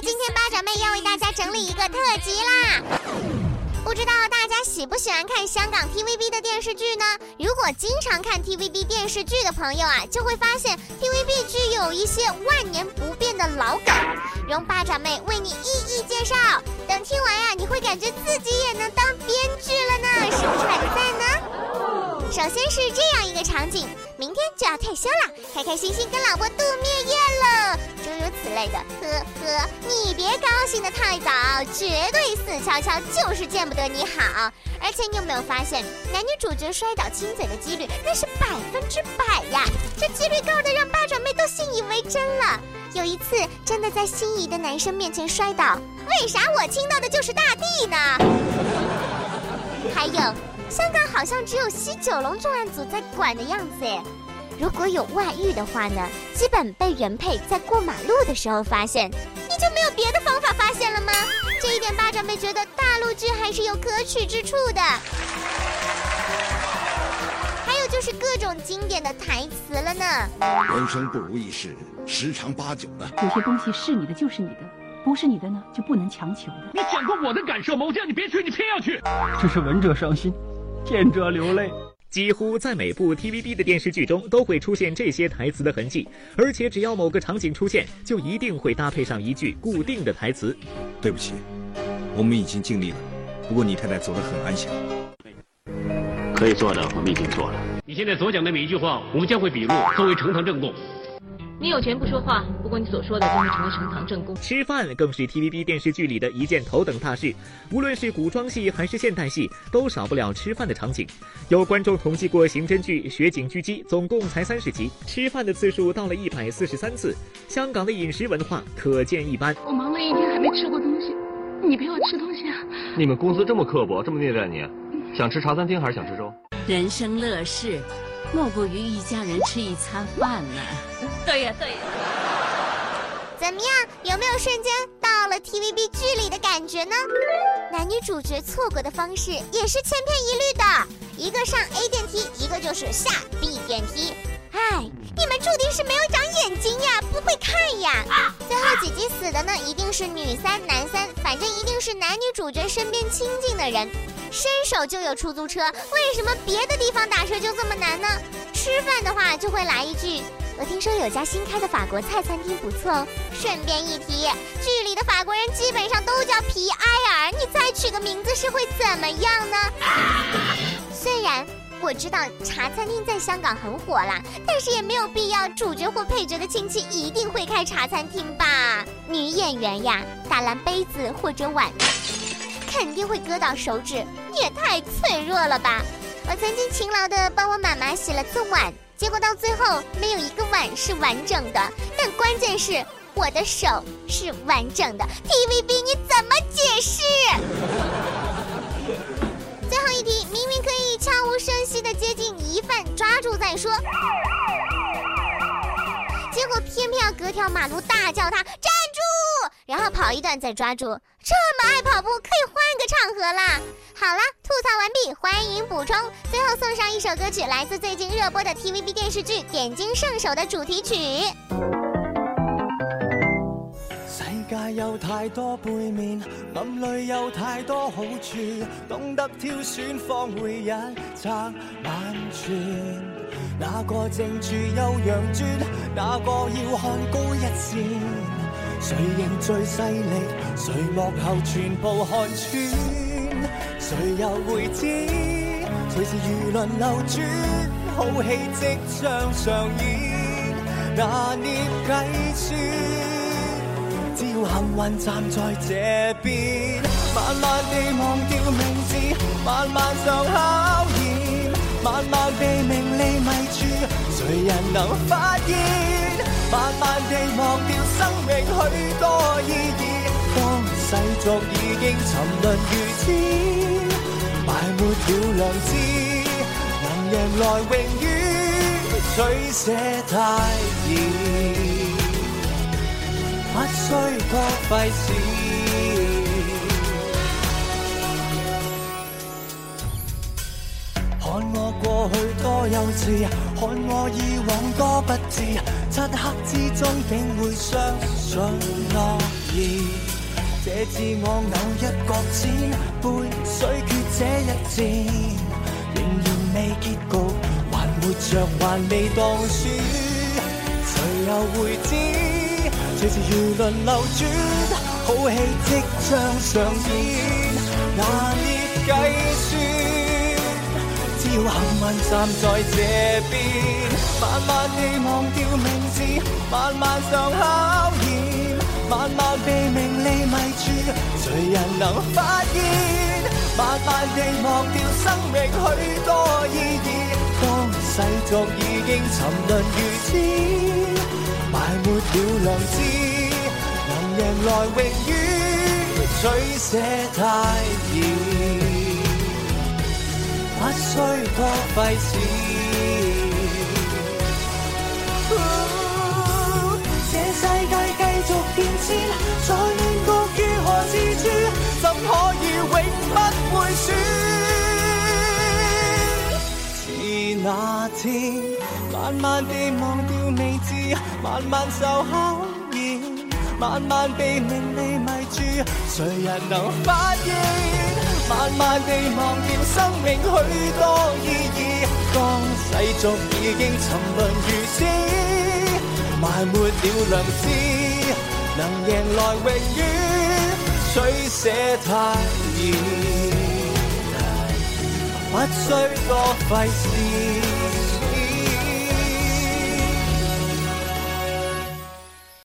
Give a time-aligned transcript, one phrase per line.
[0.00, 2.82] 今天八爪妹要为大家整理一个特辑啦！
[3.84, 7.04] 不知道大家喜不喜欢看香港 TVB 的电视剧呢？
[7.36, 13.92] 如果经常看 TVB 电视剧的朋友啊，就会发现 TVB 剧有一些万年不变的老梗，
[14.48, 16.36] 容八爪妹为你一一介绍。
[16.86, 19.28] 等听完呀，你会感觉自己也能当编
[19.60, 21.47] 剧了呢，是不是很赞呢？
[22.30, 28.78] 首先是这样一个场景，明天就要退休了，开开心心跟老婆度蜜月了，诸如此类的。
[29.00, 31.30] 呵呵，你别高兴得太早，
[31.72, 34.52] 绝对死翘翘就是见不得你好。
[34.80, 35.82] 而且你有没有发现，
[36.12, 39.64] 男女主角摔倒亲嘴的几率那是百分之百呀？
[39.98, 42.60] 这几率高的让八爪妹都信以为真了。
[42.92, 47.96] 有一次真的在心仪的男生面前摔倒，为啥我亲到的就是大地呢？
[49.94, 50.34] 还有。
[50.68, 54.00] 香港好像只有西九龙重案组在管的样子诶。
[54.60, 61.12] 如果有外遇的话呢，基本被原配在过马路的时候发现，你就没有别的方法发现了吗？
[61.62, 64.80] 这一点巴掌妹觉得大陆剧还是有可取之处的。
[67.64, 70.04] 还有就是各种经典的台词了呢。
[70.74, 74.60] 人生不如意事十常八九的，有些东西是你的就是你的，
[75.04, 76.70] 不是你的呢就不能强求的。
[76.74, 77.86] 你想过我的感受吗？
[77.86, 79.00] 我叫你别去，你偏要去，
[79.40, 80.34] 这是闻者伤心。
[80.84, 81.70] 见者流泪，
[82.10, 90.56] 几乎在每部 TVB 的电视剧中都会出现这些台词的痕迹，而且只要某个场景出现，就一定会搭配上一句固定的台词。
[91.00, 91.34] 对不起，
[92.16, 92.96] 我们已经尽力了，
[93.48, 94.72] 不过你太太走得很安详。
[96.34, 97.60] 可以做的我们已经做了。
[97.84, 100.72] 你现在所讲的每一句话，我们将会笔录作为呈堂证供。
[101.60, 104.32] 你有钱不说话，不过你所说的将会成为呈堂证供。
[104.36, 107.34] 吃饭更是 TVB 电视剧里的一件头等大事，
[107.72, 111.04] 无论是古装戏还是现代戏，都少不了吃饭的场景。
[111.48, 117.12] 有观众统计过，刑侦剧《雪景狙击》总共才三十集，吃饭的次数到了一百四十三次。
[117.48, 119.52] 香港的饮食文化可见一斑。
[119.66, 121.12] 我忙了一天还没吃过东西，
[121.60, 122.54] 你陪我吃东西啊？
[122.96, 124.64] 你们公司这么刻薄，这么虐待你，
[125.16, 126.32] 想吃茶餐厅还是想吃粥？
[126.68, 127.80] 人生乐事。
[128.32, 130.60] 莫过于一家人吃一餐饭呢？
[131.24, 131.76] 对呀，对呀。
[133.40, 133.70] 怎么样？
[134.02, 136.94] 有没有瞬间到了 TVB 剧里的感觉呢？
[137.72, 140.64] 男女主角错过的方式也是千篇一律的，
[141.16, 144.14] 一个上 A 电梯，一个就是下 B 电梯。
[144.52, 144.80] 唉，
[145.16, 148.04] 你们注定是没有长眼睛呀，不会看呀。
[148.48, 153.88] 最后几集死的呢，一定是女三、男三，反正一定是男女主角身边亲近的人。
[154.30, 155.60] 伸手就有出租车，
[155.92, 158.08] 为什么别的地方打车就这么难呢？
[158.52, 160.22] 吃饭的话就会来一句
[160.58, 164.28] ：“我听说有家新开的法国菜餐厅不错哦。”顺便一提，
[164.62, 169.56] 剧里的法国人基本上都叫皮埃尔，你再取个名字是会怎么样呢？
[170.92, 171.46] 虽然
[171.80, 178.84] 我知道茶餐厅在香港很火啦，但是也没有必要主角或配角的亲戚一定会开茶餐厅吧？
[179.08, 181.72] 女演员呀，打烂杯子或者碗。
[182.70, 185.82] 肯定会割到手指，你也太脆弱了吧！
[186.30, 191.60] 我曾经勤劳的帮我妈妈洗了次碗，结果到最后没有一个碗是完整的。
[191.96, 192.84] 但关键是
[193.14, 195.04] 我的手是完整的。
[195.26, 197.02] TVB 你怎么解释？
[199.70, 203.72] 最后一题，明明可以悄无声息的接近疑犯，抓住再说，
[206.32, 208.70] 结果偏偏要隔条马路大叫他站，
[209.68, 210.86] 然后跑一段再抓住。
[211.22, 213.60] 这么爱跑步，可以换个场合啦。
[213.94, 215.94] 好了，吐槽完毕，欢迎补充。
[216.30, 220.94] 最后送上一首歌曲，来自最近热播的 TVB 电视剧《点睛圣手》的主题曲。
[224.08, 226.22] 世界有太多背面，
[226.54, 228.38] 暗里有太多好处，
[228.88, 230.70] 懂得挑选方会一
[231.14, 232.56] 策万全。
[233.60, 235.46] 哪个正住又佯转，
[235.94, 238.37] 哪个要看高一线？
[238.80, 240.14] 谁认最犀利？
[240.56, 242.54] 谁幕后全部看穿？
[243.78, 244.80] 谁又会知？
[245.90, 247.16] 随时舆论流转，
[247.96, 250.54] 好戏即将上演，
[250.96, 251.46] 拿捏
[251.86, 251.88] 计
[252.34, 252.46] 算。
[254.16, 255.36] 只要幸运站在
[255.66, 255.70] 这
[256.22, 256.82] 边，
[257.14, 258.90] 慢慢地忘掉名字，
[259.44, 261.52] 慢慢受考验，
[261.82, 263.58] 慢慢被名利迷住，
[264.10, 264.76] 谁人能
[265.08, 266.07] 发现？
[266.50, 268.48] 慢慢地忘掉生命许
[268.98, 269.04] 多
[269.42, 269.84] 意义，
[270.34, 270.90] 当世
[271.20, 272.10] 俗已经沉
[272.42, 273.04] 沦如此，
[274.46, 275.70] 埋没了良知，
[276.82, 278.02] 能迎来荣誉，
[279.14, 279.16] 取
[279.52, 279.62] 舍
[280.08, 280.12] 太
[280.88, 280.90] 易，
[283.52, 283.86] 不需
[284.30, 284.32] 多
[284.68, 285.57] 费事。
[291.82, 293.26] 过去多幼稚，
[293.58, 295.36] 看我以往多不智，
[295.90, 297.70] 漆黑之中竟会相
[298.16, 298.28] 信
[298.92, 298.96] 诺
[299.54, 299.56] 言。
[300.64, 302.40] 这自我偶一角浅，
[303.00, 303.04] 背
[303.44, 304.76] 水决这一战，
[305.94, 307.14] 仍然未结局，
[307.70, 309.58] 还活着，还未当输，
[310.84, 310.92] 谁
[311.26, 311.90] 又会知？
[313.00, 314.20] 这次舆论流转，
[315.06, 315.32] 好戏
[315.64, 315.68] 即
[316.10, 316.10] 将
[316.40, 316.50] 上
[316.88, 316.92] 演，
[317.96, 318.00] 拿
[318.34, 318.46] 捏
[318.84, 318.88] 计
[319.34, 319.97] 算。
[321.34, 322.76] 要幸运站在这
[323.30, 323.32] 边，
[324.20, 325.96] 慢慢地忘掉名字，
[326.50, 327.42] 慢慢上考
[328.06, 328.08] 验，
[328.88, 330.64] 慢慢被名利迷住，
[331.22, 331.82] 谁人能
[332.14, 332.16] 发
[332.52, 332.56] 现？
[333.56, 335.56] 慢慢地忘掉生命许
[336.06, 336.08] 多
[336.48, 336.88] 意义，
[337.42, 337.44] 当
[337.82, 337.92] 世
[338.26, 339.16] 俗已经沉
[339.48, 340.08] 沦如此，
[341.52, 341.54] 埋
[341.84, 342.00] 没了
[342.44, 342.74] 良知，
[343.88, 345.10] 能赢来永远
[346.20, 346.22] 取
[346.58, 346.68] 舍
[347.16, 347.18] 太
[347.92, 347.96] 易。
[350.68, 350.92] 不需
[351.34, 351.40] 多
[351.74, 352.08] 费事。
[357.10, 358.86] 这世界继续变迁，
[359.46, 359.80] 在乱
[360.36, 361.24] 局如何自处？
[361.80, 362.06] 怎可
[362.42, 363.16] 以永不
[363.56, 363.86] 会输？
[366.76, 366.84] 是
[367.42, 367.48] 那
[368.02, 368.06] 天，
[368.92, 369.50] 慢慢地
[369.80, 370.68] 忘掉名字，
[371.22, 372.12] 慢慢受考
[372.72, 373.00] 验，
[373.58, 375.40] 慢慢被名利迷住，
[375.88, 377.57] 谁人能发现？
[378.58, 380.26] 慢地忘掉生命许
[380.76, 380.82] 多
[381.22, 381.60] 意义，
[382.12, 382.16] 当
[382.58, 382.68] 世
[382.98, 383.02] 俗
[383.40, 384.76] 已经沉沦如此，
[386.20, 386.70] 埋没了
[387.08, 387.44] 良知，
[388.56, 389.46] 能迎来永
[389.76, 389.80] 远
[390.92, 390.94] 取
[391.28, 391.40] 舍
[391.86, 391.88] 太
[392.56, 392.60] 易，
[395.30, 395.64] 不需
[396.08, 396.10] 多
[396.48, 396.82] 费事。